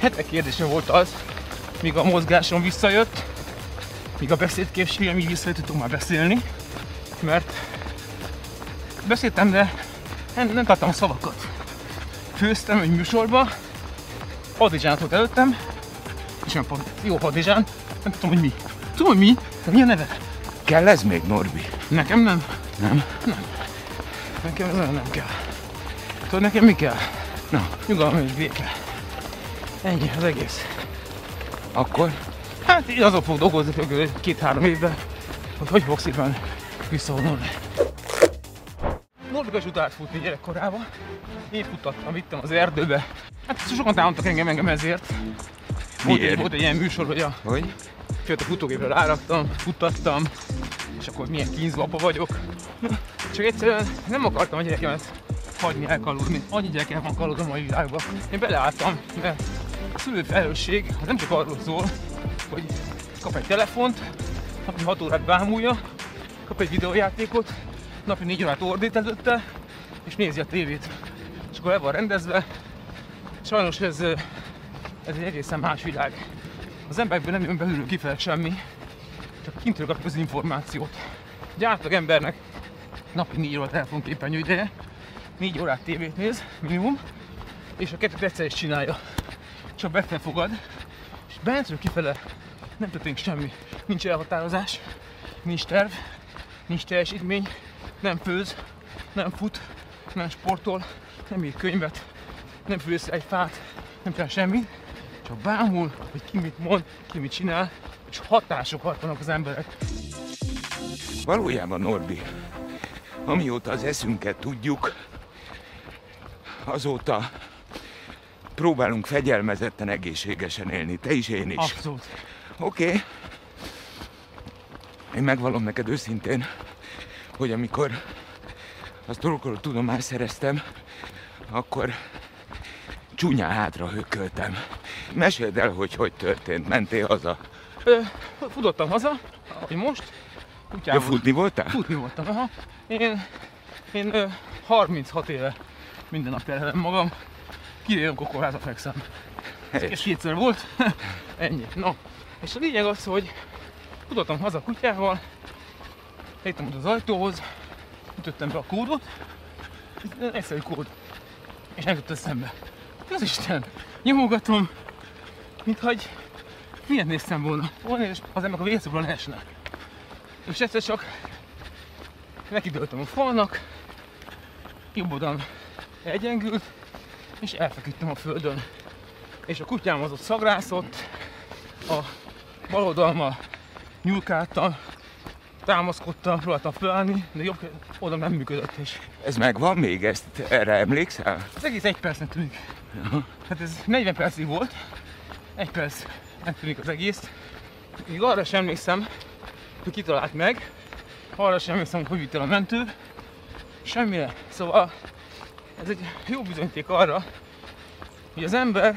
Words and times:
hetek 0.00 0.26
kérdése 0.26 0.64
volt 0.64 0.88
az, 0.88 1.14
míg 1.82 1.96
a 1.96 2.04
mozgásom 2.04 2.62
visszajött, 2.62 3.24
míg 4.18 4.32
a 4.32 4.36
beszédképességem 4.36 5.18
így 5.18 5.26
vissza 5.26 5.52
tudtunk 5.52 5.80
már 5.80 5.90
beszélni, 5.90 6.42
mert 7.20 7.52
beszéltem, 9.08 9.50
de 9.50 9.74
nem, 10.36 10.50
nem 10.52 10.64
tartom 10.64 10.88
a 10.88 10.92
szavakat. 10.92 11.48
Főztem 12.34 12.78
egy 12.78 12.96
műsorba, 12.96 13.48
Hadizsánat 14.58 15.00
volt 15.00 15.12
előttem, 15.12 15.56
és 16.46 16.52
nem 16.52 16.66
pont, 16.66 16.82
jó 17.02 17.16
Hadizsán, 17.16 17.64
nem 18.02 18.12
tudom, 18.12 18.30
hogy 18.30 18.40
mi. 18.40 18.52
Tudom, 18.96 19.16
hogy 19.16 19.26
mi, 19.26 19.34
de 19.64 19.70
mi 19.70 19.82
a 19.82 19.84
neve? 19.84 20.16
Kell 20.64 20.88
ez 20.88 21.02
még, 21.02 21.22
Norbi? 21.22 21.66
Nekem 21.88 22.20
nem. 22.20 22.44
Nem? 22.78 23.04
Nekem 24.44 24.68
ez 24.68 24.74
nem 24.74 25.10
kell. 25.10 25.30
Tudod, 26.22 26.40
nekem 26.40 26.64
mi 26.64 26.74
kell? 26.74 26.96
Na, 27.50 27.68
Nyugalom 27.86 28.24
és 28.24 28.32
béke. 28.32 28.72
Ennyi 29.82 30.10
az 30.16 30.24
egész. 30.24 30.64
akkor 31.72 32.10
Hát 32.64 32.90
így 32.90 33.00
azok 33.02 33.24
fog 33.24 33.38
dolgozni 33.38 33.72
hogy 33.72 34.10
két-három 34.20 34.64
évben, 34.64 34.94
hogy 35.58 35.68
hogy 35.68 35.82
fogsz 35.82 36.02
szépen 36.02 36.36
visszavonulni. 36.90 37.48
Norbikas 39.32 39.64
utált 39.64 39.92
futni 39.92 40.18
gyerekkorában. 40.20 40.86
Én 41.50 41.64
futtattam, 41.64 42.12
vittem 42.12 42.38
az 42.42 42.50
erdőbe. 42.50 43.06
Hát 43.46 43.74
sokan 43.76 43.94
támadtak 43.94 44.26
engem, 44.26 44.48
engem 44.48 44.68
ezért. 44.68 45.12
Volt, 46.04 46.20
egy- 46.20 46.38
volt 46.38 46.52
egy 46.52 46.60
ilyen 46.60 46.76
műsor, 46.76 47.06
hogy 47.06 47.18
a 47.18 47.36
hogy? 47.44 47.74
Sőt, 48.26 48.40
a 48.40 48.44
futógépre 48.44 48.86
ráraktam, 48.86 49.50
futtattam, 49.56 50.22
és 51.00 51.06
akkor 51.06 51.28
milyen 51.28 51.50
kínzlapa 51.50 51.96
vagyok. 51.98 52.28
Csak 53.34 53.44
egyszerűen 53.44 53.86
nem 54.08 54.24
akartam 54.24 54.58
a 54.58 54.62
gyerekemet 54.62 55.12
hagyni 55.60 55.86
elkaludni. 55.88 56.42
Annyi 56.50 56.68
gyerekem 56.68 57.02
van 57.02 57.14
kalód 57.16 57.40
a 57.40 57.46
mai 57.46 57.62
világban. 57.62 58.00
Én 58.32 58.38
beleálltam, 58.38 59.00
mert 59.22 59.42
szülő 60.00 60.22
felelősség 60.22 60.94
az 61.00 61.06
nem 61.06 61.16
csak 61.16 61.30
arról 61.30 61.58
szól, 61.64 61.84
hogy 62.50 62.64
kap 63.22 63.34
egy 63.34 63.46
telefont, 63.46 64.00
napi 64.66 64.82
6 64.82 65.00
órát 65.00 65.20
bámulja, 65.20 65.80
kap 66.44 66.60
egy 66.60 66.70
videójátékot, 66.70 67.52
napi 68.04 68.24
4 68.24 68.44
órát 68.44 68.62
ordít 68.62 68.96
előtte, 68.96 69.44
és 70.04 70.16
nézi 70.16 70.40
a 70.40 70.44
tévét. 70.44 70.88
És 71.52 71.58
akkor 71.58 71.72
el 71.72 71.78
van 71.78 71.92
rendezve. 71.92 72.46
Sajnos 73.40 73.80
ez, 73.80 74.00
ez 74.00 75.16
egy 75.16 75.22
egészen 75.22 75.60
más 75.60 75.82
világ. 75.82 76.26
Az 76.88 76.98
emberekből 76.98 77.32
nem 77.32 77.42
jön 77.42 77.56
belülről 77.56 77.86
kifele 77.86 78.18
semmi, 78.18 78.52
csak 79.44 79.54
kintről 79.62 79.86
kap 79.86 80.04
az 80.04 80.16
információt. 80.16 80.96
Egy 81.56 81.64
átlag 81.64 81.92
embernek 81.92 82.36
napi 83.12 83.36
4 83.36 83.56
óra 83.56 83.68
telefonképernyő 83.68 84.38
ideje, 84.38 84.70
4 85.38 85.60
órát 85.60 85.80
tévét 85.80 86.16
néz, 86.16 86.44
minimum, 86.60 86.98
és 87.76 87.92
a 87.92 87.96
kettőt 87.96 88.22
egyszer 88.22 88.46
is 88.46 88.54
csinálja. 88.54 88.98
Csak 89.80 89.90
befele 89.90 90.20
fogad, 90.20 90.50
és 91.28 91.34
bentről 91.42 91.78
kifele 91.78 92.16
nem 92.76 92.90
történik 92.90 93.16
semmi. 93.16 93.52
Nincs 93.86 94.06
elhatározás, 94.06 94.80
nincs 95.42 95.64
terv, 95.64 95.90
nincs 96.66 96.84
teljesítmény, 96.84 97.48
nem 98.00 98.16
főz, 98.16 98.56
nem 99.12 99.30
fut, 99.30 99.60
nem 100.14 100.28
sportol, 100.28 100.84
nem 101.28 101.44
ír 101.44 101.54
könyvet, 101.54 102.04
nem 102.66 102.78
főz 102.78 103.10
egy 103.10 103.22
fát, 103.22 103.60
nem 104.02 104.12
csinál 104.12 104.28
semmit, 104.28 104.68
csak 105.26 105.36
bámul, 105.36 105.92
hogy 106.10 106.24
ki 106.24 106.38
mit 106.38 106.58
mond, 106.58 106.84
ki 107.10 107.18
mit 107.18 107.32
csinál, 107.32 107.70
és 108.10 108.18
hatásokat 108.18 109.00
vannak 109.00 109.20
az 109.20 109.28
emberek. 109.28 109.76
Valójában, 111.24 111.80
Norbi, 111.80 112.22
amióta 113.24 113.70
az 113.70 113.84
eszünket 113.84 114.36
tudjuk, 114.36 114.94
azóta 116.64 117.30
próbálunk 118.60 119.06
fegyelmezetten, 119.06 119.88
egészségesen 119.88 120.70
élni. 120.70 120.96
Te 120.96 121.12
is, 121.12 121.28
én 121.28 121.50
is. 121.50 121.56
Abszolút. 121.56 122.04
Oké. 122.58 122.86
Okay. 122.86 123.02
Én 125.16 125.22
megvallom 125.22 125.62
neked 125.62 125.88
őszintén, 125.88 126.46
hogy 127.36 127.52
amikor 127.52 127.90
azt 129.06 129.20
dolgokról 129.20 129.60
tudomást 129.60 130.02
szereztem, 130.02 130.62
akkor 131.50 131.94
csúnyán 133.14 133.50
hátra 133.50 133.88
hököltem. 133.88 134.56
Meséld 135.12 135.58
el, 135.58 135.70
hogy 135.70 135.94
hogy 135.94 136.12
történt. 136.12 136.68
Mentél 136.68 137.06
haza? 137.06 137.38
Ö, 137.84 137.98
futottam 138.50 138.90
haza, 138.90 139.18
ahogy 139.60 139.76
most. 139.76 140.02
Ja, 140.02 140.74
Kutyával. 140.74 141.00
futni 141.00 141.30
voltál? 141.30 141.68
Futni 141.68 141.94
voltam, 141.94 142.26
aha. 142.28 142.48
Én, 142.86 143.24
én 143.92 144.14
ö, 144.14 144.26
36 144.66 145.28
éve 145.28 145.54
minden 146.08 146.32
nap 146.32 146.42
terhelem 146.42 146.78
magam. 146.78 147.10
Kivéve, 147.86 148.08
amikor 148.08 148.26
kórházba 148.26 148.58
fekszem. 148.58 149.02
Ez 149.70 150.00
kétszer 150.00 150.34
volt. 150.34 150.66
Ennyi. 151.38 151.66
No. 151.74 151.94
És 152.40 152.54
a 152.54 152.58
lényeg 152.58 152.84
az, 152.84 153.04
hogy 153.04 153.32
futottam 154.08 154.38
haza 154.38 154.58
a 154.58 154.62
kutyával, 154.62 155.20
léptem 156.42 156.66
oda 156.66 156.76
az 156.76 156.84
ajtóhoz, 156.84 157.42
ütöttem 158.18 158.48
be 158.48 158.58
a 158.58 158.64
kódot, 158.66 159.02
egyszerű 160.32 160.60
kód, 160.60 160.86
és 161.74 161.84
nem 161.84 161.94
jutott 161.94 162.10
eszembe. 162.10 162.52
Az 163.10 163.22
Isten, 163.22 163.64
nyomogatom, 164.02 164.68
mintha 165.64 165.88
egy 165.88 166.08
miért 166.86 167.06
néztem 167.06 167.42
volna. 167.42 167.70
Volna, 167.82 168.04
és 168.04 168.18
az 168.32 168.44
emberek 168.44 168.66
a 168.66 168.70
vécéből 168.70 169.00
leesnek. 169.00 169.44
És 170.46 170.60
egyszer 170.60 170.82
csak 170.82 171.04
nekidőltem 172.48 173.00
a 173.00 173.04
falnak, 173.04 173.60
jobb 174.94 175.12
oldalon 175.12 175.42
elgyengült, 176.04 176.62
és 177.40 177.52
elfeküdtem 177.52 178.10
a 178.10 178.14
földön. 178.14 178.62
És 179.46 179.60
a 179.60 179.64
kutyám 179.64 180.02
az 180.02 180.12
ott 180.12 180.20
szagrászott, 180.20 180.96
a 181.88 181.98
bal 182.70 182.82
oldalmal 182.82 183.38
nyúlkáltam, 184.02 184.76
támaszkodtam, 185.64 186.40
próbáltam 186.40 186.72
felállni, 186.72 187.24
de 187.32 187.42
jobb 187.42 187.70
oldal 187.98 188.18
nem 188.18 188.32
működött, 188.32 188.72
és 188.76 188.98
Ez 189.26 189.36
megvan 189.36 189.76
még? 189.76 190.04
Ezt 190.04 190.24
erre 190.48 190.72
emlékszel? 190.72 191.46
az 191.56 191.64
egész 191.64 191.84
egy 191.84 191.96
percnek 191.96 192.28
tűnik. 192.28 192.58
Hát 193.48 193.60
ez 193.60 193.82
40 193.86 194.14
percig 194.14 194.46
volt, 194.46 194.74
egy 195.54 195.70
perc 195.70 196.04
nem 196.44 196.54
tűnik 196.60 196.78
az 196.78 196.88
egész. 196.88 197.30
Még 198.06 198.22
arra 198.22 198.44
sem 198.44 198.60
emlékszem, 198.60 199.08
hogy 199.82 199.92
kitalált 199.92 200.34
meg, 200.34 200.70
arra 201.36 201.58
sem 201.58 201.72
emlékszem, 201.74 202.06
hogy 202.06 202.18
vitt 202.18 202.34
el 202.34 202.40
a 202.40 202.44
mentő, 202.46 202.92
semmire. 203.82 204.34
Szóval 204.48 204.92
ez 205.82 205.88
egy 205.88 205.98
jó 206.26 206.42
bizonyíték 206.42 206.88
arra, 206.88 207.24
hogy 208.34 208.44
az 208.44 208.54
ember 208.54 208.96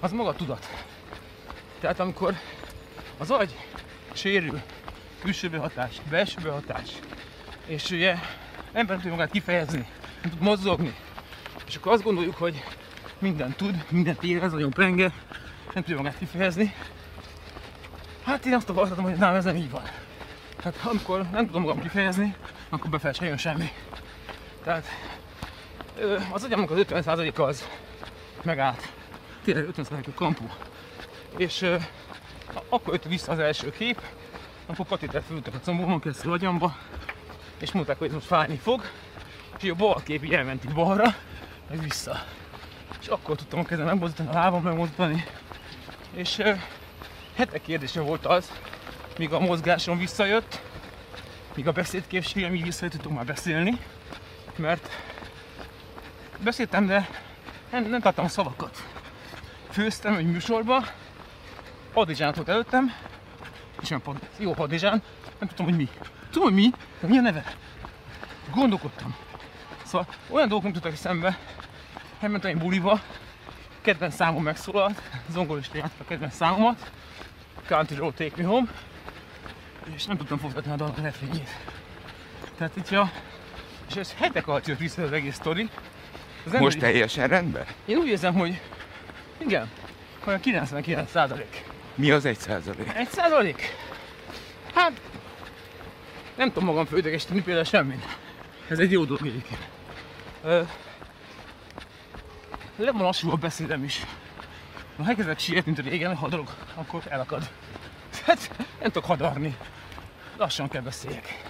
az 0.00 0.12
maga 0.12 0.34
tudat. 0.34 0.68
Tehát 1.80 2.00
amikor 2.00 2.34
az 3.18 3.30
agy 3.30 3.56
sérül, 4.12 4.60
külső 5.20 5.48
behatás, 5.48 6.00
belső 6.10 6.40
behatás, 6.42 6.90
és 7.66 7.90
ugye 7.90 8.10
ember 8.72 8.86
nem 8.86 8.96
tudja 8.96 9.10
magát 9.10 9.30
kifejezni, 9.30 9.88
nem 10.22 10.30
tud 10.30 10.40
mozogni, 10.40 10.94
és 11.66 11.76
akkor 11.76 11.92
azt 11.92 12.02
gondoljuk, 12.02 12.36
hogy 12.36 12.64
mindent 13.18 13.56
tud, 13.56 13.84
mindent 13.88 14.22
érez, 14.22 14.52
nagyon 14.52 14.70
penge, 14.70 15.12
nem 15.74 15.82
tudja 15.82 15.96
magát 15.96 16.18
kifejezni. 16.18 16.74
Hát 18.24 18.46
én 18.46 18.54
azt 18.54 18.66
tapasztaltam, 18.66 19.04
hogy 19.04 19.16
nem, 19.16 19.34
ez 19.34 19.44
nem 19.44 19.56
így 19.56 19.70
van. 19.70 19.82
Hát 20.62 20.80
amikor 20.84 21.22
nem 21.30 21.46
tudom 21.46 21.62
magam 21.62 21.80
kifejezni, 21.80 22.34
akkor 22.68 22.90
befel 22.90 23.12
se 23.12 23.26
jön 23.26 23.36
semmi. 23.36 23.72
Tehát 24.64 24.84
az 26.32 26.44
agyamnak 26.44 26.70
az 26.70 26.84
50%-a 26.88 27.42
az 27.42 27.68
megállt. 28.42 28.92
Tényleg 29.44 29.68
50% 29.76 30.06
a 30.06 30.14
kampú. 30.14 30.50
És 31.36 31.70
akkor 32.68 32.92
jött 32.92 33.04
vissza 33.04 33.32
az 33.32 33.38
első 33.38 33.70
kép, 33.70 34.00
akkor 34.66 34.86
katétert 34.86 35.24
fölültek 35.24 35.54
a 35.54 35.58
combomon 35.58 36.00
keresztül 36.00 36.32
agyamba, 36.32 36.76
és 37.60 37.72
mondták, 37.72 37.98
hogy 37.98 38.10
most 38.10 38.26
fájni 38.26 38.56
fog, 38.56 38.82
és 39.60 39.70
a 39.70 39.74
bal 39.74 40.02
kép 40.04 40.24
így 40.24 40.34
elment 40.34 40.64
így 40.64 40.72
balra, 40.74 41.14
meg 41.68 41.82
vissza. 41.82 42.24
És 43.00 43.06
akkor 43.06 43.36
tudtam 43.36 43.58
a 43.58 43.64
kezem 43.64 43.86
megmozdítani, 43.86 44.28
a 44.28 44.32
lábam 44.32 44.62
megmozdítani. 44.62 45.24
És 46.14 46.42
hetek 47.34 47.62
kérdése 47.62 48.00
volt 48.00 48.26
az, 48.26 48.52
míg 49.18 49.32
a 49.32 49.38
mozgásom 49.38 49.98
visszajött, 49.98 50.60
míg 51.54 51.68
a 51.68 51.72
beszédképességem 51.72 52.54
így 52.54 52.62
vissza 52.62 52.88
tudtunk 52.88 53.16
már 53.16 53.26
beszélni, 53.26 53.78
mert 54.56 54.88
beszéltem, 56.42 56.86
de 56.86 57.08
nem, 57.70 57.84
nem 57.84 58.00
tartom 58.00 58.24
a 58.24 58.28
szavakat. 58.28 58.84
Főztem 59.70 60.14
egy 60.14 60.30
műsorba, 60.30 60.84
Hadizsánat 61.94 62.36
volt 62.36 62.48
előttem, 62.48 62.92
és 63.80 63.88
nem 63.88 64.02
pont 64.02 64.28
jó 64.38 64.52
Hadizsán, 64.52 65.02
nem 65.38 65.48
tudom, 65.48 65.66
hogy 65.66 65.76
mi. 65.76 65.88
Tudom, 66.30 66.48
hogy 66.48 66.62
mi, 66.62 66.70
de 67.00 67.06
mi 67.06 67.18
a 67.18 67.20
neve? 67.20 67.44
Gondolkodtam. 68.54 69.16
Szóval 69.84 70.06
olyan 70.30 70.48
dolgok 70.48 70.62
nem 70.62 70.72
tudtak 70.72 70.92
eszembe, 70.92 71.38
elmentem 72.20 72.50
egy 72.50 72.58
buliba, 72.58 73.00
kedvenc 73.80 74.14
számom 74.14 74.42
megszólalt, 74.42 75.02
zongorista 75.30 75.76
játszott 75.76 76.00
a 76.00 76.04
kedvenc 76.04 76.34
számomat, 76.34 76.90
Country 77.66 77.96
Road 77.96 78.14
Take 78.14 78.42
Me 78.42 78.48
Home, 78.48 78.68
és 79.94 80.04
nem 80.04 80.16
tudtam 80.16 80.38
folytatni 80.38 80.70
a 80.70 80.76
dalnak 80.76 80.98
a. 80.98 81.42
Tehát 82.56 82.76
itt 82.76 82.88
ja, 82.88 83.10
és 83.88 83.96
ez 83.96 84.14
hetek 84.14 84.46
alatt 84.46 84.66
jött 84.66 84.78
vissza 84.78 85.02
az 85.02 85.12
egész 85.12 85.34
sztori. 85.34 85.70
Az 86.38 86.44
ember 86.46 86.60
Most 86.60 86.76
így- 86.76 86.82
teljesen 86.82 87.28
rendben? 87.28 87.64
Én 87.86 87.96
úgy 87.96 88.06
érzem, 88.08 88.34
hogy 88.34 88.60
igen, 89.38 89.70
olyan 90.26 90.40
99 90.40 91.10
százalék. 91.10 91.64
Mi 91.94 92.10
az 92.10 92.24
egy 92.24 92.38
százalék? 92.38 92.92
Egy 92.94 93.08
százalék? 93.08 93.76
Hát, 94.74 95.00
nem 96.36 96.48
tudom 96.52 96.64
magam 96.68 96.86
fődegesíteni 96.86 97.42
például 97.42 97.64
semmit. 97.64 98.04
Ez 98.68 98.78
egy 98.78 98.92
jó 98.92 99.04
dolog 99.04 99.26
egyébként. 99.26 99.68
Ö, 100.44 100.62
le 102.76 102.92
van 102.92 103.02
lassulva 103.02 103.36
a 103.36 103.38
beszédem 103.38 103.84
is. 103.84 104.02
Ha 104.96 105.04
elkezdek 105.08 105.38
sietni, 105.38 105.72
mint 105.72 105.88
régen, 105.88 106.16
hadarok, 106.16 106.54
akkor 106.74 107.02
elakad. 107.08 107.50
Hát 108.26 108.50
nem 108.58 108.90
tudok 108.90 109.04
hadarni. 109.04 109.56
Lassan 110.36 110.68
kell 110.68 110.82
beszéljek. 110.82 111.42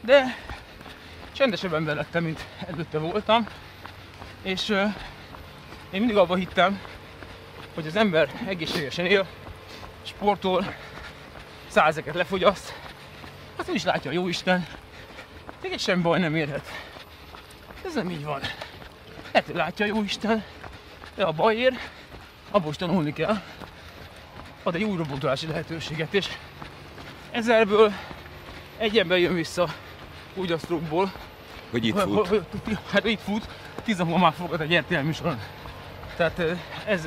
De 0.00 0.36
csendesebb 1.32 1.74
ember 1.74 1.96
lettem, 1.96 2.24
mint 2.24 2.44
előtte 2.66 2.98
voltam. 2.98 3.46
És 4.42 4.68
ö, 4.68 4.82
én 5.90 5.98
mindig 6.00 6.16
abban 6.16 6.38
hittem, 6.38 6.80
hogy 7.74 7.86
az 7.86 7.96
ember 7.96 8.30
egészségesen 8.46 9.06
él, 9.06 9.26
sportol, 10.02 10.74
százeket 11.66 12.14
lefogyaszt, 12.14 12.74
azt 13.56 13.66
nem 13.66 13.76
is 13.76 13.84
látja 13.84 14.10
a 14.10 14.14
jóisten, 14.14 14.66
téged 15.60 15.78
sem 15.78 16.02
baj 16.02 16.18
nem 16.18 16.34
érhet. 16.34 16.66
Ez 17.84 17.94
nem 17.94 18.10
így 18.10 18.24
van. 18.24 18.40
Lehet, 19.32 19.46
hogy 19.46 19.56
látja 19.56 19.84
a 19.84 19.88
jóisten, 19.88 20.44
de 21.14 21.24
a 21.24 21.32
baj 21.32 21.56
ér, 21.56 21.78
abból 22.50 22.70
is 22.70 22.76
tanulni 22.76 23.12
kell. 23.12 23.42
Ad 24.62 24.74
egy 24.74 24.82
újrabótolási 24.82 25.46
lehetőséget, 25.46 26.14
és 26.14 26.28
ezerből 27.30 27.92
egy 28.76 28.98
ember 28.98 29.18
jön 29.18 29.34
vissza 29.34 29.74
úgy 30.34 30.52
a 30.52 30.58
Hogy 31.72 31.86
itt 31.86 32.00
fut. 32.00 32.44
Hát 32.92 33.04
itt 33.04 33.20
fut, 33.20 33.48
tíz 33.84 33.96
napon 33.96 34.18
már 34.20 34.32
fogad 34.32 34.60
egy 34.60 34.76
RTL 34.76 34.94
műsoron. 34.98 35.40
Tehát 36.16 36.42
ez 36.86 37.04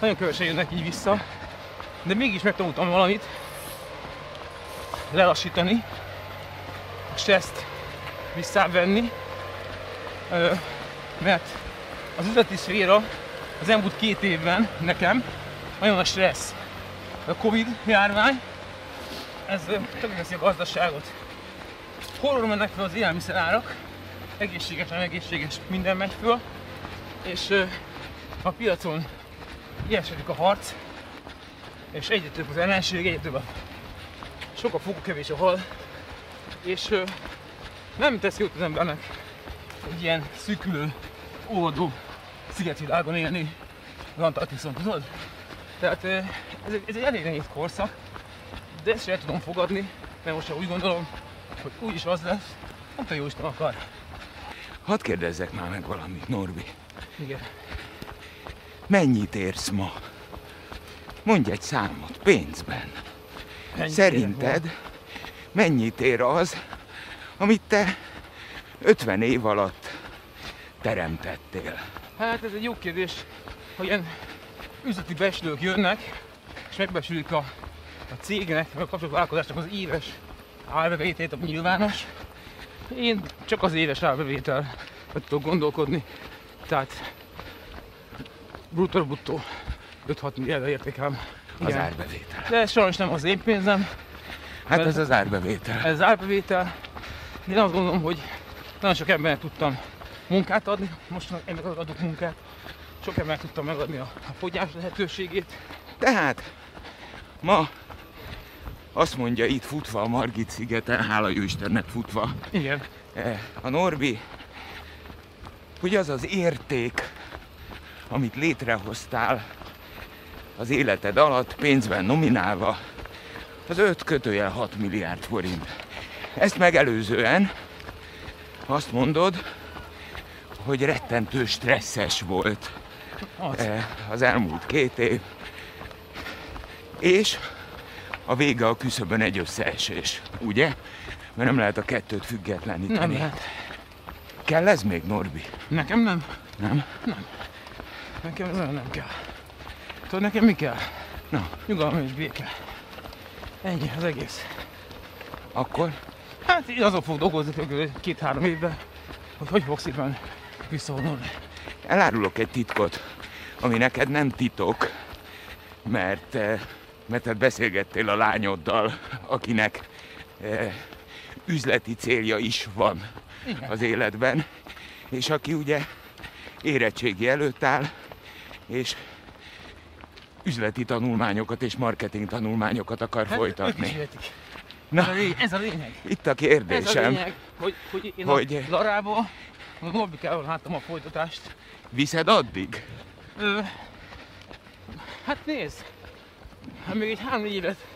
nagyon 0.00 0.16
kevesen 0.16 0.46
jönnek 0.46 0.72
így 0.72 0.82
vissza, 0.82 1.22
de 2.02 2.14
mégis 2.14 2.42
megtanultam 2.42 2.90
valamit, 2.90 3.28
lelassítani, 5.10 5.84
a 7.14 7.16
stresszt 7.16 7.66
visszavenni, 8.34 9.10
mert 11.18 11.48
az 12.18 12.26
üzleti 12.26 12.56
szféra 12.56 13.02
az 13.60 13.68
elmúlt 13.68 13.96
két 13.96 14.22
évben 14.22 14.68
nekem 14.80 15.24
nagyon 15.80 15.98
a 15.98 16.04
stressz. 16.04 16.54
A 17.26 17.34
Covid 17.34 17.66
járvány, 17.84 18.40
ez 19.46 19.60
tönkreteszi 20.00 20.34
a 20.34 20.38
gazdaságot. 20.38 21.12
Horror 22.24 22.46
mennek 22.46 22.68
fel 22.68 22.84
az 22.84 22.94
élelmiszerárak, 22.94 23.76
egészséges, 24.38 24.88
nem 24.88 25.00
egészséges, 25.00 25.54
minden 25.66 25.96
megy 25.96 26.12
föl, 26.20 26.40
és 27.22 27.50
ö, 27.50 27.64
a 28.42 28.50
piacon 28.50 29.04
ilyesedik 29.88 30.28
a 30.28 30.34
harc, 30.34 30.74
és 31.90 32.08
egyre 32.08 32.28
több 32.28 32.48
az 32.50 32.56
ellenség, 32.56 33.06
egyre 33.06 33.20
több 33.20 33.34
a 33.34 33.42
sok 34.54 34.74
a 34.74 34.78
fog, 34.78 35.02
kevés 35.02 35.30
a 35.30 35.36
hal, 35.36 35.64
és 36.62 37.00
nem 37.96 38.18
tesz 38.18 38.38
jót 38.38 38.54
az 38.54 38.62
embernek 38.62 39.08
egy 39.92 40.02
ilyen 40.02 40.28
szűkülő, 40.36 40.92
óvodó 41.48 41.92
szigetvilágon 42.52 43.16
élni, 43.16 43.54
Antarktiszon, 44.16 44.72
tudod? 44.72 45.04
Tehát 45.80 46.04
ez 46.04 46.24
ez 46.86 46.96
egy 46.96 47.02
elég 47.02 47.24
nehéz 47.24 47.48
korszak, 47.52 47.96
de 48.82 48.92
ezt 48.92 49.04
sem 49.04 49.18
tudom 49.18 49.40
fogadni, 49.40 49.90
mert 50.24 50.36
most 50.36 50.52
úgy 50.52 50.68
gondolom, 50.68 51.08
hogy 51.64 51.88
úgyis 51.88 52.04
az 52.04 52.22
lesz, 52.22 52.54
nem 52.96 53.06
tudom, 53.06 53.18
jó 53.18 53.26
Isten 53.26 53.44
akar. 53.44 53.74
Hadd 54.82 55.02
kérdezzek 55.02 55.52
már 55.52 55.70
meg 55.70 55.86
valamit, 55.86 56.28
Norbi. 56.28 56.64
Igen. 57.16 57.40
Mennyit 58.86 59.34
érsz 59.34 59.68
ma? 59.68 59.92
Mondj 61.22 61.50
egy 61.50 61.62
számot, 61.62 62.18
pénzben. 62.18 62.92
Ennyi 63.76 63.90
Szerinted 63.90 64.76
mennyit 65.52 66.00
ér 66.00 66.20
az, 66.20 66.62
amit 67.36 67.60
te 67.68 67.96
50 68.82 69.22
év 69.22 69.46
alatt 69.46 69.90
teremtettél? 70.80 71.78
Hát 72.18 72.44
ez 72.44 72.52
egy 72.52 72.62
jó 72.62 72.78
kérdés, 72.78 73.12
ha 73.76 73.84
ilyen 73.84 74.06
üzleti 74.84 75.14
becslők 75.14 75.60
jönnek, 75.60 76.22
és 76.70 76.76
megbesülik 76.76 77.32
a, 77.32 77.44
a 78.10 78.14
cégnek, 78.20 78.72
vagy 78.72 78.82
a 78.82 78.86
kapcsolatos 78.86 79.10
vállalkozásnak 79.10 79.56
az 79.56 79.66
éves 79.72 80.04
árbevételét, 80.74 81.32
ami 81.32 81.44
nyilvános. 81.44 82.06
Én 82.96 83.20
csak 83.44 83.62
az 83.62 83.74
éves 83.74 84.02
árbevétel 84.02 84.74
tudok 85.12 85.42
gondolkodni, 85.42 86.04
tehát 86.66 87.12
bruttó 88.68 89.04
bruttó 89.04 89.40
5-6 90.08 90.36
milliárd 90.36 90.66
értékelem. 90.66 91.18
Az 91.60 91.68
Igen. 91.68 91.80
árbevétel. 91.80 92.44
De 92.50 92.56
ez 92.60 92.70
sajnos 92.70 92.96
nem 92.96 93.12
az 93.12 93.24
én 93.24 93.42
pénzem, 93.42 93.88
Hát 94.68 94.78
ez 94.78 94.96
az 94.96 95.10
árbevétel. 95.10 95.80
ez 95.84 95.92
az 95.92 96.02
árbevétel. 96.02 96.74
Én 97.48 97.58
azt 97.58 97.72
gondolom, 97.72 98.02
hogy 98.02 98.22
nagyon 98.80 98.96
sok 98.96 99.08
embernek 99.08 99.40
tudtam 99.40 99.78
munkát 100.26 100.68
adni, 100.68 100.90
most 101.08 101.32
ennek 101.44 101.64
adok 101.64 101.98
munkát. 101.98 102.34
Sok 103.04 103.16
embernek 103.16 103.40
tudtam 103.40 103.64
megadni 103.64 103.96
a, 103.96 104.12
a 104.28 104.32
fogyás 104.38 104.68
lehetőségét. 104.74 105.58
Tehát 105.98 106.52
ma 107.40 107.68
azt 108.96 109.16
mondja 109.16 109.46
itt 109.46 109.64
futva 109.64 110.02
a 110.02 110.06
Margit 110.08 110.50
szigeten, 110.50 111.02
hála 111.02 111.28
jó 111.28 111.42
Istennek 111.42 111.84
futva, 111.84 112.34
Igen. 112.50 112.82
eh, 113.14 113.38
a 113.60 113.68
Norbi, 113.68 114.20
hogy 115.80 115.96
az 115.96 116.08
az 116.08 116.26
érték, 116.26 117.02
amit 118.08 118.34
létrehoztál 118.34 119.44
az 120.56 120.70
életed 120.70 121.16
alatt, 121.16 121.54
pénzben 121.54 122.04
nominálva, 122.04 122.78
az 123.68 123.78
5 123.78 124.02
kötőjel 124.04 124.50
6 124.50 124.76
milliárd 124.78 125.22
forint. 125.24 125.76
Ezt 126.34 126.58
megelőzően 126.58 127.50
azt 128.66 128.92
mondod, 128.92 129.42
hogy 130.64 130.84
rettentő 130.84 131.44
stresszes 131.44 132.20
volt 132.20 132.70
Az. 133.38 133.58
eh, 133.58 133.84
az 134.10 134.22
elmúlt 134.22 134.66
két 134.66 134.98
év, 134.98 135.20
és 136.98 137.38
a 138.24 138.34
vége 138.36 138.66
a 138.68 138.76
küszöbön 138.76 139.20
egy 139.20 139.38
összeesés, 139.38 140.22
ugye? 140.38 140.74
Mert 141.34 141.48
nem 141.48 141.58
lehet 141.58 141.76
a 141.78 141.82
kettőt 141.82 142.26
függetleníteni. 142.26 142.98
Nem 142.98 143.12
lehet. 143.12 143.40
Kell 144.44 144.68
ez 144.68 144.82
még, 144.82 145.02
Norbi? 145.02 145.42
Nekem 145.68 146.00
nem. 146.00 146.24
Nem? 146.58 146.84
Nekem 148.22 148.48
ez 148.48 148.56
nem 148.56 148.90
kell. 148.90 149.06
Tudod, 150.02 150.20
nekem 150.20 150.44
mi 150.44 150.54
kell? 150.54 150.76
Na. 151.28 151.48
Nyugalom 151.66 152.02
és 152.04 152.12
béke. 152.12 152.48
Ennyi 153.62 153.90
az 153.96 154.04
egész. 154.04 154.46
Akkor 155.52 155.90
Hát 156.46 156.68
én 156.68 156.82
azon 156.82 157.02
fog 157.02 157.18
dolgozni 157.18 157.52
kb. 157.52 158.00
két-három 158.00 158.44
évben, 158.44 158.76
hogy 159.38 159.48
hogy 159.48 159.62
fog 159.62 159.78
szépen 159.78 160.18
visszavonulni. 160.68 161.30
elárulok 161.86 162.38
egy 162.38 162.48
titkot, 162.48 163.02
ami 163.60 163.78
neked 163.78 164.08
nem 164.08 164.28
titok, 164.28 164.90
mert, 165.88 166.34
eh, 166.34 166.60
mert 167.06 167.22
te 167.22 167.32
beszélgettél 167.32 168.08
a 168.08 168.16
lányoddal, 168.16 168.98
akinek 169.26 169.88
eh, 170.42 170.74
üzleti 171.46 171.94
célja 171.94 172.38
is 172.38 172.68
van 172.74 173.08
Igen. 173.46 173.70
az 173.70 173.82
életben, 173.82 174.44
és 175.08 175.30
aki 175.30 175.52
ugye 175.52 175.84
érettségi 176.62 177.28
előtt 177.28 177.62
áll, 177.62 177.84
és 178.66 178.96
üzleti 180.42 180.84
tanulmányokat 180.84 181.62
és 181.62 181.76
marketing 181.76 182.28
tanulmányokat 182.28 183.00
akar 183.00 183.26
Hát, 183.26 183.36
folytatni. 183.36 184.08
Na, 184.88 185.06
Ez 185.38 185.52
a 185.52 185.58
lényeg. 185.58 185.92
A 186.04 186.08
itt 186.08 186.26
a 186.26 186.30
Ez 186.30 186.30
a 186.30 186.34
kérdésem, 186.34 187.10
lényeg, 187.10 187.34
hogy, 187.58 187.74
hogy 187.90 188.12
én 188.16 188.26
Hogy- 188.26 188.54
a 188.54 188.70
Larából, 188.70 189.28
a 189.80 189.86
Norbikával 189.92 190.44
láttam 190.44 190.74
a 190.74 190.80
folytatást. 190.80 191.54
viszed 191.90 192.28
addig? 192.28 192.84
Ö, 193.38 193.58
hát 195.24 195.46
nézd, 195.46 195.84
ha 196.86 196.94
még 196.94 197.10
egy 197.10 197.18
három 197.18 197.44
évet 197.44 197.86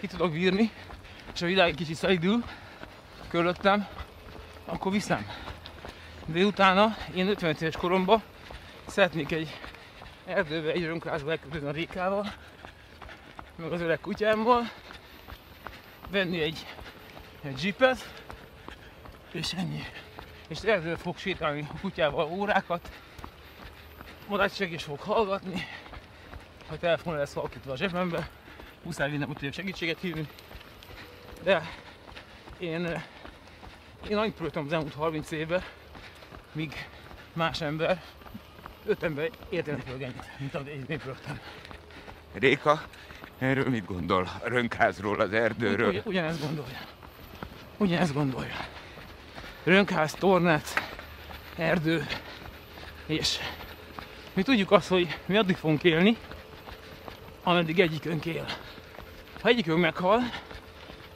ki 0.00 0.06
tudok 0.06 0.32
bírni, 0.32 0.70
és 1.34 1.42
a 1.42 1.46
világ 1.46 1.68
egy 1.68 1.74
kicsit 1.74 1.96
szaidul 1.96 2.44
körülöttem, 3.28 3.86
akkor 4.64 4.92
viszem. 4.92 5.26
De 6.26 6.44
utána 6.44 6.96
én 7.14 7.28
55 7.28 7.60
éves 7.60 7.76
koromban 7.76 8.22
szeretnék 8.86 9.32
egy 9.32 9.60
erdőbe, 10.26 10.70
egy 10.70 10.82
örömkrázba 10.82 11.30
elköltözni 11.30 11.68
a 11.68 11.70
rékával, 11.70 12.32
meg 13.56 13.72
az 13.72 13.80
öreg 13.80 14.00
kutyámmal, 14.00 14.70
venni 16.10 16.40
egy, 16.40 16.66
egy 17.42 17.64
jeepet, 17.64 18.12
és 19.32 19.52
ennyi. 19.52 19.82
És 20.48 20.58
erdőbe 20.58 20.96
fog 20.96 21.18
sétálni 21.18 21.68
a 21.74 21.80
kutyával 21.80 22.28
órákat, 22.30 22.90
Madácseg 24.28 24.72
is 24.72 24.82
fog 24.82 25.00
hallgatni, 25.00 25.66
ha 26.68 26.76
telefon 26.78 27.16
lesz 27.16 27.32
valakitől 27.32 27.72
a 27.72 27.76
zsebembe, 27.76 28.28
muszáj 28.82 29.10
vinnem, 29.10 29.32
tudjak 29.32 29.52
segítséget 29.52 30.00
hívni. 30.00 30.28
De 31.42 31.70
én, 32.58 32.84
eh, 32.84 33.02
én 34.08 34.16
annyit 34.16 34.34
próbáltam 34.34 34.64
az 34.64 34.72
elmúlt 34.72 34.94
30 34.94 35.30
évben, 35.30 35.62
míg 36.52 36.88
más 37.32 37.60
ember 37.60 38.02
öt 38.86 39.02
ember 39.02 39.30
értenek 39.48 39.88
ennyit, 39.88 40.38
mint 40.38 40.54
amit 40.54 40.90
én 40.90 40.98
pörögtem. 40.98 41.40
Réka, 42.32 42.82
erről 43.38 43.68
mit 43.68 43.84
gondol? 43.84 44.28
A 44.42 44.48
rönkházról, 44.48 45.20
az 45.20 45.32
erdőről? 45.32 45.88
Ugy, 45.88 46.02
ugyanezt 46.04 46.40
gondolja. 46.40 46.78
Ugyanezt 47.76 48.12
gondolja. 48.12 48.54
Rönkház, 49.64 50.12
tornác, 50.12 50.74
erdő, 51.56 52.06
és 53.06 53.38
mi 54.32 54.42
tudjuk 54.42 54.70
azt, 54.70 54.88
hogy 54.88 55.18
mi 55.26 55.36
addig 55.36 55.56
fogunk 55.56 55.84
élni, 55.84 56.16
ameddig 57.48 57.80
egyikünk 57.80 58.26
él. 58.26 58.44
Ha 59.42 59.48
egyikünk 59.48 59.78
meghal, 59.78 60.20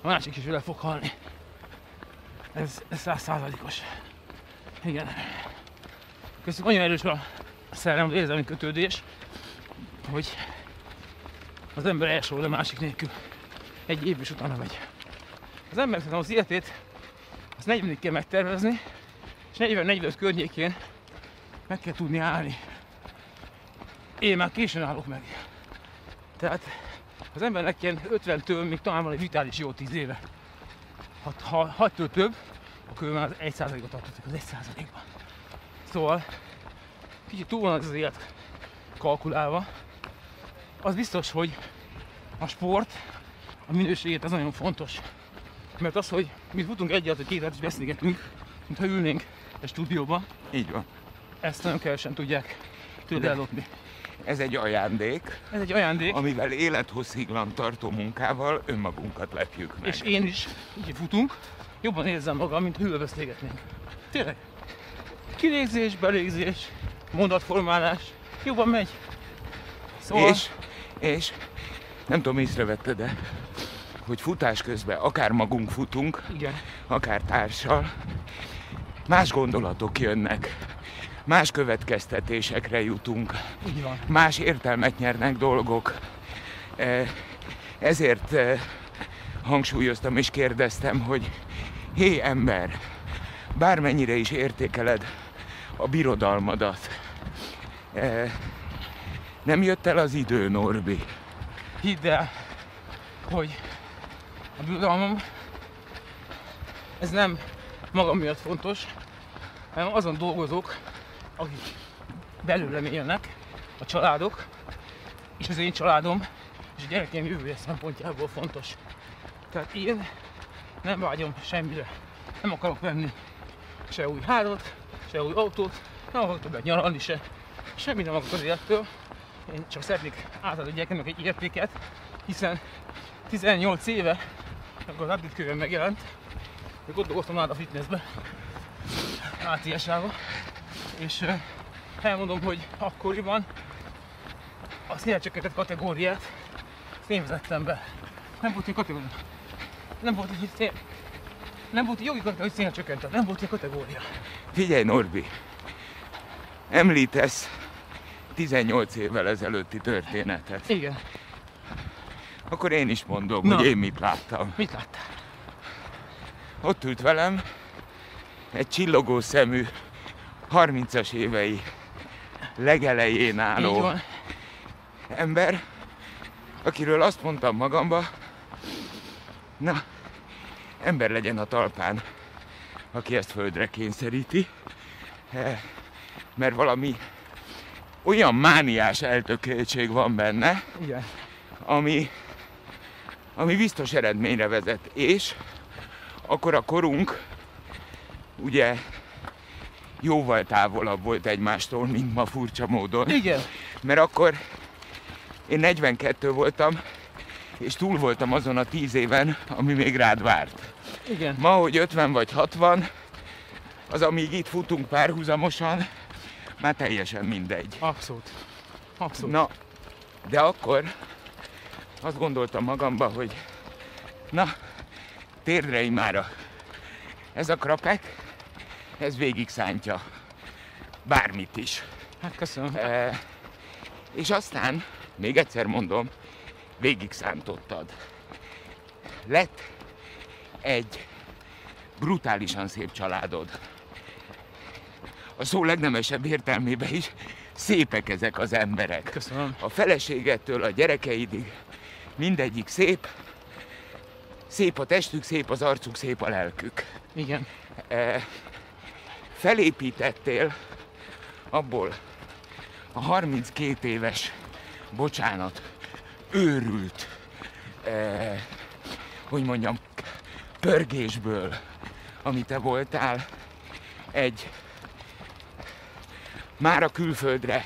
a 0.02 0.06
másik 0.06 0.36
is 0.36 0.44
vele 0.44 0.60
fog 0.60 0.78
halni. 0.78 1.12
Ez 2.52 2.82
ez 2.88 3.00
száz 3.00 3.22
százalékos. 3.22 3.80
Igen. 4.84 5.08
Köztük 6.44 6.66
olyan 6.66 6.82
erős 6.82 7.04
a 7.04 7.24
szellem, 7.70 8.06
az 8.06 8.12
érzelmi 8.12 8.44
kötődés, 8.44 9.02
hogy 10.10 10.36
az 11.74 11.86
ember 11.86 12.08
elsorol 12.08 12.44
a 12.44 12.48
másik 12.48 12.80
nélkül. 12.80 13.08
Egy 13.86 14.06
év 14.06 14.20
is 14.20 14.30
utána 14.30 14.56
megy. 14.56 14.78
Az 15.70 15.78
ember 15.78 15.98
szerintem 15.98 16.20
az 16.20 16.30
életét 16.30 16.72
azt 17.58 17.66
40 17.66 17.98
kell 17.98 18.12
megtervezni, 18.12 18.80
és 19.52 19.56
40-45 19.58 20.14
környékén 20.18 20.76
meg 21.66 21.80
kell 21.80 21.94
tudni 21.94 22.18
állni. 22.18 22.58
Én 24.18 24.36
már 24.36 24.50
későn 24.52 24.82
állok 24.82 25.06
meg. 25.06 25.22
Tehát 26.40 26.60
az 27.34 27.42
embernek 27.42 27.82
ilyen 27.82 28.00
50-től 28.10 28.68
még 28.68 28.80
talán 28.80 29.02
van 29.02 29.12
egy 29.12 29.18
vitális 29.18 29.58
jó 29.58 29.72
10 29.72 29.92
éve. 29.92 30.20
Ha, 31.22 31.32
ha, 31.42 31.66
ha 31.66 31.84
ettől 31.84 32.10
több, 32.10 32.34
akkor 32.90 33.08
ő 33.08 33.12
már 33.12 33.30
az 33.30 33.36
1%-ot 33.40 33.90
tartozik 33.90 34.24
az 34.26 34.32
1%-ban. 34.32 35.02
Szóval 35.90 36.24
kicsit 37.28 37.46
túl 37.46 37.60
van 37.60 37.72
az 37.72 37.90
élet 37.92 38.34
kalkulálva. 38.98 39.66
Az 40.82 40.94
biztos, 40.94 41.30
hogy 41.30 41.56
a 42.38 42.46
sport, 42.46 42.90
a 43.66 43.72
minőségét 43.72 44.24
az 44.24 44.30
nagyon 44.30 44.52
fontos. 44.52 45.00
Mert 45.78 45.96
az, 45.96 46.08
hogy 46.08 46.30
mi 46.52 46.62
futunk 46.62 46.90
egyet, 46.90 47.16
vagy 47.16 47.26
két 47.26 47.42
és 47.42 47.60
beszélgetünk, 47.60 48.30
mintha 48.66 48.86
ülnénk 48.86 49.26
egy 49.60 49.68
stúdióba, 49.68 50.22
Így 50.50 50.70
van. 50.70 50.84
ezt 51.40 51.62
nagyon 51.62 51.78
kevesen 51.78 52.14
tudják 52.14 52.56
tőle 53.10 53.20
De- 53.26 53.28
ellopni. 53.30 53.66
Ez 54.24 54.38
egy 54.38 54.56
ajándék, 54.56 55.40
Ez 55.52 55.60
egy 55.60 55.72
ajándék, 55.72 56.14
amivel 56.14 56.52
élethossziglan 56.52 57.54
tartó 57.54 57.90
munkával 57.90 58.62
önmagunkat 58.66 59.32
lepjük 59.32 59.74
meg. 59.80 59.88
és 59.88 60.00
én 60.00 60.26
is, 60.26 60.48
így 60.88 60.96
futunk, 60.96 61.36
jobban 61.80 62.06
érzem 62.06 62.36
magam, 62.36 62.62
mint 62.62 62.76
ha 62.76 62.82
ülve 62.82 62.98
beszélgetnénk. 62.98 63.60
Tényleg. 64.10 64.36
Kilégzés, 65.36 65.96
belégzés, 65.96 66.56
mondatformálás, 67.12 68.00
jobban 68.44 68.68
megy. 68.68 68.88
Szóval, 69.98 70.28
És, 70.28 70.46
és 70.98 71.32
nem 72.06 72.22
tudom, 72.22 72.38
észrevetted 72.38 72.96
de 72.96 73.16
hogy 74.06 74.20
futás 74.20 74.62
közben 74.62 74.98
akár 74.98 75.30
magunk 75.30 75.70
futunk, 75.70 76.22
igen, 76.34 76.54
akár 76.86 77.20
társal, 77.22 77.92
más 79.08 79.30
gondolatok 79.30 79.98
jönnek, 79.98 80.56
más 81.24 81.50
következtetésekre 81.50 82.82
jutunk, 82.82 83.32
így 83.66 83.82
van. 83.82 83.98
más 84.06 84.38
értelmet 84.38 84.98
nyernek 84.98 85.36
dolgok. 85.36 85.94
Eh, 86.76 87.08
Ezért 87.78 88.32
eh, 88.32 88.60
hangsúlyoztam 89.42 90.16
és 90.16 90.30
kérdeztem, 90.30 91.00
hogy 91.00 91.30
hé 91.94 92.20
ember, 92.20 92.78
bármennyire 93.58 94.14
is 94.14 94.30
értékeled 94.30 95.04
a 95.76 95.88
birodalmadat, 95.88 96.78
eh, 97.94 98.32
nem 99.42 99.62
jött 99.62 99.86
el 99.86 99.98
az 99.98 100.14
idő, 100.14 100.48
Norbi. 100.48 101.04
Hidd 101.80 102.06
el, 102.06 102.30
hogy 103.30 103.58
a 104.60 104.62
birodalmam 104.62 105.16
ez 106.98 107.10
nem 107.10 107.38
magam 107.92 108.18
miatt 108.18 108.40
fontos, 108.40 108.86
hanem 109.74 109.94
azon 109.94 110.18
dolgozók, 110.18 110.74
akik 111.40 111.74
belőlem 112.42 112.84
élnek, 112.84 113.36
a 113.78 113.84
családok, 113.84 114.44
és 115.38 115.48
az 115.48 115.58
én 115.58 115.72
családom, 115.72 116.26
és 116.76 116.84
a 116.84 116.88
gyerekeim 116.88 117.26
jövője 117.26 117.56
szempontjából 117.56 118.28
fontos. 118.28 118.74
Tehát 119.50 119.74
én 119.74 120.08
nem 120.82 121.00
vágyom 121.00 121.34
semmire. 121.44 121.86
Nem 122.42 122.52
akarok 122.52 122.80
venni 122.80 123.12
se 123.88 124.08
új 124.08 124.20
házat, 124.20 124.74
se 125.10 125.22
új 125.22 125.32
autót, 125.32 125.80
nem 126.12 126.22
akarok 126.22 126.40
többet 126.40 126.62
nyaralni 126.62 126.98
se. 126.98 127.20
Semmi 127.74 128.02
nem 128.02 128.14
akarok 128.14 128.32
az 128.32 128.42
élettől. 128.42 128.86
Én 129.54 129.64
csak 129.68 129.82
szeretnék 129.82 130.26
átadni 130.40 130.70
a 130.70 130.74
gyerekemnek 130.74 131.06
egy 131.06 131.24
értéket, 131.24 131.70
hiszen 132.26 132.60
18 133.28 133.86
éve, 133.86 134.18
amikor 134.86 135.10
az 135.10 135.20
update 135.20 135.54
megjelent, 135.54 136.00
még 136.86 136.98
ott 136.98 137.06
dolgoztam 137.06 137.34
már 137.34 137.50
a 137.50 137.54
fitnessbe, 137.54 138.02
ATS-ába, 139.44 140.12
és 141.00 141.24
elmondom, 142.02 142.42
hogy 142.42 142.66
akkoriban 142.78 143.46
a 144.86 144.98
szélcsökkentett 144.98 145.54
kategóriát 145.54 146.32
azt 147.00 147.10
én 147.10 147.20
vezettem 147.20 147.64
be. 147.64 147.84
Nem 148.40 148.52
volt 148.52 148.64
ilyen 148.66 148.76
kategória. 148.76 149.08
Nem 150.00 150.14
volt 150.14 150.30
egy 150.30 150.48
szél... 150.56 150.72
Nem 151.70 151.86
volt 151.86 152.00
jogi 152.00 152.18
kategória, 152.18 152.42
hogy 152.42 152.52
szélcsökkentett. 152.52 153.10
Nem 153.10 153.24
volt 153.24 153.38
ilyen 153.38 153.50
kategória. 153.50 154.00
Figyelj, 154.52 154.82
Norbi, 154.82 155.24
említesz 156.70 157.50
18 158.34 158.96
évvel 158.96 159.28
ezelőtti 159.28 159.78
történetet. 159.78 160.68
Igen. 160.68 160.98
Akkor 162.48 162.72
én 162.72 162.88
is 162.88 163.04
mondom, 163.04 163.46
Na. 163.46 163.56
hogy 163.56 163.66
én 163.66 163.76
mit 163.76 163.98
láttam. 164.00 164.52
Mit 164.56 164.72
láttál? 164.72 165.04
Ott 166.60 166.84
ült 166.84 167.00
velem 167.00 167.42
egy 168.52 168.68
csillogó 168.68 169.20
szemű, 169.20 169.66
30-as 170.52 171.12
évei 171.12 171.62
legelején 172.56 173.38
álló 173.38 173.90
ember, 175.08 175.62
akiről 176.62 177.02
azt 177.02 177.22
mondtam 177.22 177.56
magamba, 177.56 178.04
na, 179.56 179.82
ember 180.82 181.10
legyen 181.10 181.38
a 181.38 181.44
talpán, 181.44 182.02
aki 182.92 183.16
ezt 183.16 183.30
földre 183.30 183.66
kényszeríti, 183.66 184.46
Eh, 185.32 185.60
mert 186.34 186.54
valami 186.54 186.96
olyan 188.02 188.34
mániás 188.34 189.02
eltökéltség 189.02 189.90
van 189.90 190.14
benne, 190.16 190.62
Igen. 190.80 191.04
ami, 191.64 192.10
ami 193.34 193.56
biztos 193.56 193.92
eredményre 193.92 194.48
vezet. 194.48 194.90
És 194.92 195.34
akkor 196.26 196.54
a 196.54 196.60
korunk 196.60 197.22
ugye 198.36 198.76
jóval 200.00 200.44
távolabb 200.44 201.02
volt 201.02 201.26
egymástól, 201.26 201.86
mint 201.86 202.14
ma 202.14 202.26
furcsa 202.26 202.66
módon. 202.66 203.10
Igen. 203.10 203.40
Mert 203.82 204.00
akkor 204.00 204.34
én 205.48 205.60
42 205.60 206.30
voltam, 206.30 206.80
és 207.58 207.74
túl 207.74 207.98
voltam 207.98 208.32
azon 208.32 208.56
a 208.56 208.64
10 208.64 208.94
éven, 208.94 209.36
ami 209.48 209.72
még 209.72 209.96
rád 209.96 210.22
várt. 210.22 210.72
Igen. 211.08 211.36
Ma, 211.38 211.50
hogy 211.52 211.76
50 211.76 212.12
vagy 212.12 212.32
60, 212.32 212.88
az 213.90 214.02
amíg 214.02 214.32
itt 214.32 214.48
futunk 214.48 214.88
párhuzamosan, 214.88 215.86
már 216.60 216.74
teljesen 216.74 217.24
mindegy. 217.24 217.76
Abszolút. 217.78 218.32
Abszolút. 218.98 219.32
Na, 219.32 219.48
de 220.28 220.40
akkor 220.40 220.84
azt 222.02 222.18
gondoltam 222.18 222.64
magamba, 222.64 223.08
hogy 223.08 223.36
na, 224.30 224.52
térdre 225.42 225.82
imára. 225.82 226.28
Ez 227.32 227.48
a 227.48 227.56
krapek, 227.56 228.16
ez 229.00 229.16
végig 229.16 229.48
szántja. 229.48 230.02
Bármit 231.02 231.56
is. 231.56 231.84
Hát 232.22 232.36
köszönöm. 232.36 232.76
E, 232.76 233.20
és 234.14 234.30
aztán, 234.30 234.84
még 235.16 235.36
egyszer 235.36 235.66
mondom, 235.66 236.08
végig 236.78 237.12
szántottad. 237.12 237.92
Lett 239.26 239.62
egy 240.60 241.06
brutálisan 241.98 242.68
szép 242.68 242.92
családod. 242.92 243.58
A 245.36 245.44
szó 245.44 245.64
legnemesebb 245.64 246.24
értelmében 246.24 246.94
is 246.94 247.12
szépek 247.52 248.08
ezek 248.08 248.38
az 248.38 248.52
emberek. 248.52 249.02
Köszönöm. 249.02 249.56
A 249.60 249.68
feleségettől 249.68 250.62
a 250.62 250.70
gyerekeidig 250.70 251.52
mindegyik 252.16 252.68
szép. 252.68 253.08
Szép 254.46 254.78
a 254.78 254.84
testük, 254.84 255.22
szép 255.22 255.50
az 255.50 255.62
arcuk, 255.62 255.96
szép 255.96 256.22
a 256.22 256.28
lelkük. 256.28 256.84
Igen. 257.12 257.46
E, 257.88 258.26
felépítettél 259.40 260.54
abból 261.50 261.94
a 262.92 263.00
32 263.00 263.88
éves, 263.88 264.32
bocsánat, 264.90 265.62
őrült, 266.30 267.08
e, 267.84 268.46
hogy 269.28 269.44
mondjam, 269.44 269.78
pörgésből, 270.60 271.54
ami 272.22 272.42
te 272.42 272.58
voltál, 272.58 273.26
egy 274.10 274.50
már 276.56 276.82
a 276.82 276.88
külföldre 276.88 277.64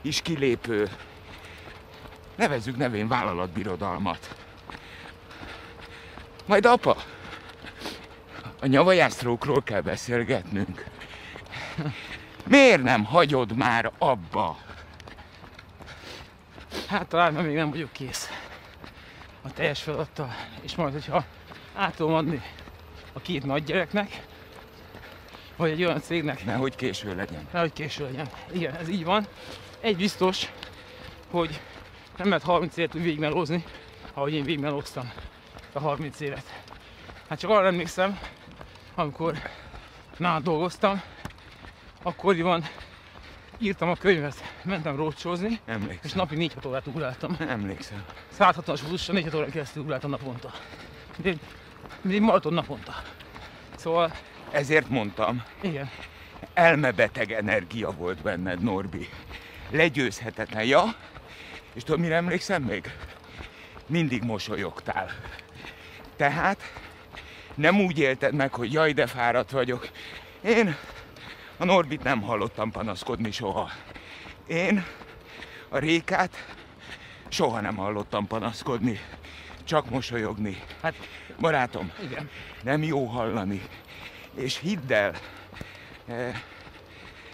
is 0.00 0.22
kilépő, 0.22 0.90
nevezzük 2.36 2.76
nevén 2.76 3.08
vállalatbirodalmat. 3.08 4.36
Majd 6.46 6.66
apa, 6.66 6.96
a 8.60 8.66
nyavajásztrókról 8.66 9.62
kell 9.62 9.80
beszélgetnünk. 9.80 10.84
Miért 12.46 12.82
nem 12.82 13.04
hagyod 13.04 13.56
már 13.56 13.92
abba? 13.98 14.58
Hát 16.88 17.06
talán 17.06 17.32
mert 17.32 17.46
még 17.46 17.56
nem 17.56 17.70
vagyok 17.70 17.92
kész 17.92 18.30
a 19.42 19.52
teljes 19.52 19.82
feladattal, 19.82 20.34
és 20.60 20.74
majd, 20.74 20.92
hogyha 20.92 21.24
át 21.74 21.94
tudom 21.96 22.14
adni 22.14 22.42
a 23.12 23.20
két 23.20 23.44
nagy 23.44 23.64
gyereknek, 23.64 24.22
vagy 25.56 25.70
egy 25.70 25.84
olyan 25.84 26.00
cégnek, 26.00 26.44
Nehogy 26.44 26.74
késő 26.76 27.14
legyen. 27.14 27.48
nehogy 27.52 27.72
késő 27.72 28.04
legyen. 28.04 28.28
Igen, 28.52 28.74
ez 28.74 28.88
így 28.88 29.04
van. 29.04 29.26
Egy 29.80 29.96
biztos, 29.96 30.50
hogy 31.30 31.60
nem 32.16 32.28
lehet 32.28 32.42
30 32.42 32.76
évet 32.76 32.94
úgy 32.94 33.02
végigmelózni, 33.02 33.64
ahogy 34.14 34.32
én 34.32 34.44
végigmelóztam 34.44 35.12
a 35.72 35.80
30 35.80 36.20
évet. 36.20 36.62
Hát 37.28 37.38
csak 37.38 37.50
arra 37.50 37.66
emlékszem, 37.66 38.18
amikor 38.96 39.38
nálad 40.16 40.42
dolgoztam, 40.42 41.02
akkoriban 42.02 42.64
írtam 43.58 43.88
a 43.88 43.94
könyvet, 43.94 44.42
mentem 44.62 44.96
rócsózni, 44.96 45.48
és 45.50 45.58
Emlékszem. 45.66 46.10
napi 46.14 46.36
4 46.36 46.52
órát 46.66 46.86
ugráltam. 46.86 47.36
Emlékszem. 47.48 48.04
160-as 48.38 48.80
buszra 48.88 49.12
4 49.12 49.36
órán 49.36 49.50
keresztül 49.50 49.82
ugráltam 49.82 50.10
naponta. 50.10 50.50
Mint 51.22 51.40
egy 52.14 52.20
maraton 52.20 52.52
naponta. 52.54 52.94
Szóval, 53.76 54.12
Ezért 54.50 54.88
mondtam, 54.88 55.42
igen, 55.60 55.90
elmebeteg 56.54 57.32
energia 57.32 57.90
volt 57.90 58.22
benned, 58.22 58.62
Norbi. 58.62 59.08
Legyőzhetetlen, 59.70 60.64
ja? 60.64 60.82
És 61.72 61.82
tudod, 61.82 62.00
mire 62.00 62.14
emlékszem 62.14 62.62
még? 62.62 62.90
Mindig 63.86 64.22
mosolyogtál. 64.22 65.10
Tehát 66.16 66.58
nem 67.56 67.80
úgy 67.80 67.98
élted 67.98 68.34
meg, 68.34 68.54
hogy 68.54 68.72
jaj, 68.72 68.92
de 68.92 69.06
fáradt 69.06 69.50
vagyok. 69.50 69.88
Én 70.44 70.76
a 71.56 71.64
Norbit 71.64 72.02
nem 72.02 72.22
hallottam 72.22 72.70
panaszkodni 72.70 73.30
soha. 73.30 73.70
Én 74.46 74.84
a 75.68 75.78
Rékát 75.78 76.54
soha 77.28 77.60
nem 77.60 77.76
hallottam 77.76 78.26
panaszkodni. 78.26 79.00
Csak 79.64 79.90
mosolyogni. 79.90 80.62
hát 80.82 80.94
Barátom, 81.40 81.92
igen. 82.02 82.30
nem 82.62 82.82
jó 82.82 83.04
hallani. 83.04 83.62
És 84.34 84.58
hidd 84.58 84.92
el, 84.92 85.14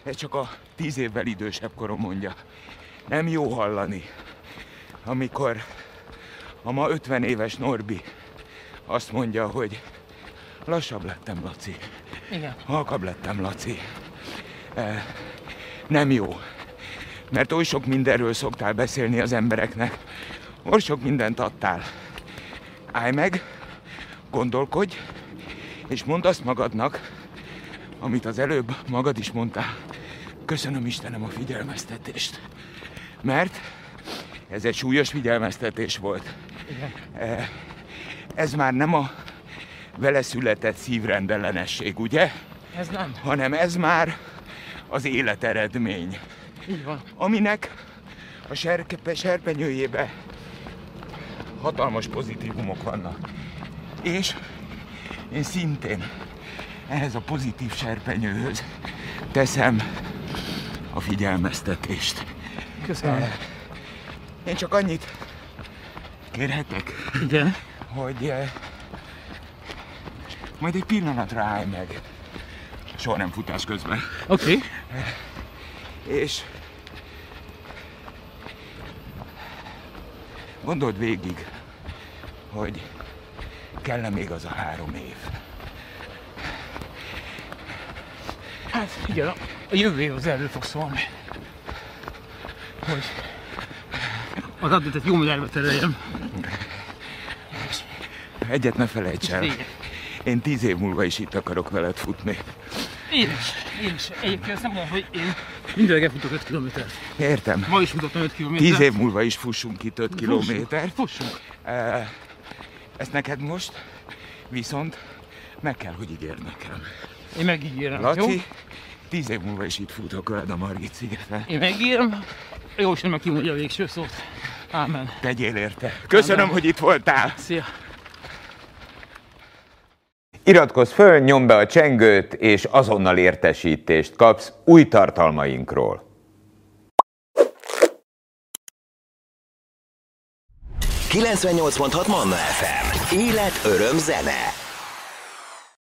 ez 0.02 0.16
csak 0.16 0.34
a 0.34 0.50
tíz 0.76 0.98
évvel 0.98 1.26
idősebb 1.26 1.70
korom 1.74 2.00
mondja. 2.00 2.34
Nem 3.08 3.28
jó 3.28 3.48
hallani, 3.48 4.02
amikor 5.04 5.56
a 6.62 6.72
ma 6.72 6.88
50 6.88 7.24
éves 7.24 7.54
Norbi 7.54 8.02
azt 8.86 9.12
mondja, 9.12 9.46
hogy 9.46 9.82
lassabb 10.64 11.04
lettem, 11.04 11.40
Laci. 11.44 11.76
Igen. 12.30 12.54
Halkabb 12.64 13.02
lettem, 13.02 13.40
Laci. 13.40 13.78
Eh, 14.74 15.04
nem 15.86 16.10
jó. 16.10 16.36
Mert 17.30 17.52
oly 17.52 17.64
sok 17.64 17.86
mindenről 17.86 18.32
szoktál 18.32 18.72
beszélni 18.72 19.20
az 19.20 19.32
embereknek. 19.32 19.98
Oly 20.62 20.80
sok 20.80 21.02
mindent 21.02 21.40
adtál. 21.40 21.82
Állj 22.92 23.12
meg, 23.12 23.42
gondolkodj, 24.30 24.96
és 25.88 26.04
mondd 26.04 26.26
azt 26.26 26.44
magadnak, 26.44 27.10
amit 28.00 28.24
az 28.24 28.38
előbb 28.38 28.76
magad 28.88 29.18
is 29.18 29.32
mondtál. 29.32 29.76
Köszönöm 30.44 30.86
Istenem 30.86 31.22
a 31.24 31.28
figyelmeztetést. 31.28 32.40
Mert 33.22 33.60
ez 34.50 34.64
egy 34.64 34.74
súlyos 34.74 35.08
figyelmeztetés 35.08 35.96
volt. 35.98 36.34
Igen. 36.70 36.92
Eh, 37.18 37.48
Ez 38.34 38.54
már 38.54 38.72
nem 38.72 38.94
a 38.94 39.10
vele 39.96 40.22
született 40.22 40.76
szívrendellenesség, 40.76 42.00
ugye? 42.00 42.30
Ez 42.76 42.88
nem. 42.88 43.12
hanem 43.22 43.52
ez 43.52 43.76
már 43.76 44.16
az 44.88 45.04
élet 45.04 45.44
eredmény, 45.44 46.18
Így 46.68 46.84
van. 46.84 47.00
aminek 47.16 47.74
a 48.48 48.54
serkepe, 48.54 49.14
serpenyőjébe 49.14 50.12
hatalmas 51.60 52.06
pozitívumok 52.06 52.82
vannak. 52.82 53.18
És 54.02 54.36
én 55.32 55.42
szintén 55.42 56.04
ehhez 56.88 57.14
a 57.14 57.20
pozitív 57.20 57.74
serpenyőhöz 57.74 58.64
teszem 59.32 59.82
a 60.92 61.00
figyelmeztetést. 61.00 62.24
Köszönöm. 62.86 63.32
Én 64.46 64.54
csak 64.54 64.74
annyit 64.74 65.12
kérhetek, 66.30 66.90
Igen. 67.22 67.54
hogy 67.88 68.28
eh, 68.28 68.50
majd 70.62 70.74
egy 70.74 70.84
pillanatra 70.84 71.42
állj 71.42 71.64
meg. 71.64 72.00
Soha 72.96 73.16
nem 73.16 73.30
futás 73.30 73.64
közben. 73.64 74.00
Oké. 74.26 74.54
Okay. 74.54 74.62
És 76.06 76.40
gondold 80.64 80.98
végig, 80.98 81.46
hogy 82.50 82.82
kell 83.80 84.10
még 84.10 84.30
az 84.30 84.44
a 84.44 84.48
három 84.48 84.94
év. 84.94 85.16
Hát 88.70 88.98
igen, 89.06 89.28
a, 89.28 89.34
jövő 89.70 90.00
év 90.00 90.14
az 90.14 90.26
erről 90.26 90.48
fog 90.48 90.64
szólni. 90.64 91.00
Hogy 92.78 93.04
az 94.60 94.72
adott 94.72 95.04
jó 95.04 95.14
mindenbe 95.16 95.46
tereljem. 95.46 95.96
Egyet 98.48 98.76
ne 98.76 98.86
felejts 98.86 99.30
el. 99.30 99.44
Én 100.22 100.40
tíz 100.40 100.64
év 100.64 100.76
múlva 100.76 101.04
is 101.04 101.18
itt 101.18 101.34
akarok 101.34 101.70
veled 101.70 101.96
futni. 101.96 102.38
Én 103.12 103.30
is, 103.30 103.52
én 103.82 103.94
is. 103.94 104.08
Egyébként 104.20 104.52
azt 104.52 104.62
nem 104.62 104.72
mondom, 104.72 104.90
hogy 104.90 105.06
én 105.12 105.34
mindenre 105.76 106.08
futok 106.08 106.32
5 106.32 106.44
kilométert. 106.44 106.92
Értem. 107.16 107.66
Ma 107.68 107.80
is 107.80 107.90
futottam 107.90 108.22
5 108.22 108.34
kilométert. 108.34 108.70
Tíz 108.70 108.80
év 108.80 108.92
múlva 108.92 109.22
is 109.22 109.36
fussunk 109.36 109.82
itt 109.82 109.98
5 109.98 110.14
kilométert. 110.14 110.94
Fussunk. 110.94 111.40
Ezt 112.96 113.12
neked 113.12 113.40
most 113.40 113.84
viszont 114.48 114.98
meg 115.60 115.76
kell, 115.76 115.92
hogy 115.92 116.10
ígérd 116.10 116.42
nekem. 116.42 116.82
Én 117.38 117.44
megígérem. 117.44 118.00
Jó? 118.00 118.06
Laci, 118.06 118.42
tíz 119.08 119.30
év 119.30 119.40
múlva 119.40 119.64
is 119.64 119.78
itt 119.78 119.90
futok 119.90 120.28
veled 120.28 120.50
a 120.50 120.56
Margit 120.56 120.94
szigeten. 120.94 121.44
Én 121.46 121.58
megígérem. 121.58 122.24
Jó, 122.76 122.92
és 122.92 123.00
meg 123.00 123.20
kimondja 123.20 123.52
a 123.52 123.54
végső 123.54 123.86
szót. 123.86 124.12
Ámen. 124.70 125.10
Tegyél 125.20 125.56
érte. 125.56 126.00
Köszönöm, 126.08 126.40
Amen. 126.40 126.52
hogy 126.52 126.64
itt 126.64 126.78
voltál. 126.78 127.34
Szia. 127.36 127.64
Iratkozz 130.52 130.90
föl, 130.90 131.18
nyomd 131.18 131.46
be 131.46 131.56
a 131.56 131.66
csengőt, 131.66 132.34
és 132.34 132.64
azonnal 132.64 133.16
értesítést 133.16 134.16
kapsz 134.16 134.52
új 134.64 134.88
tartalmainkról. 134.88 136.02
98.6 141.10 142.06
Manna 142.08 142.34
FM. 142.34 143.14
Élet, 143.16 143.60
öröm, 143.64 143.98
zene. 143.98 144.40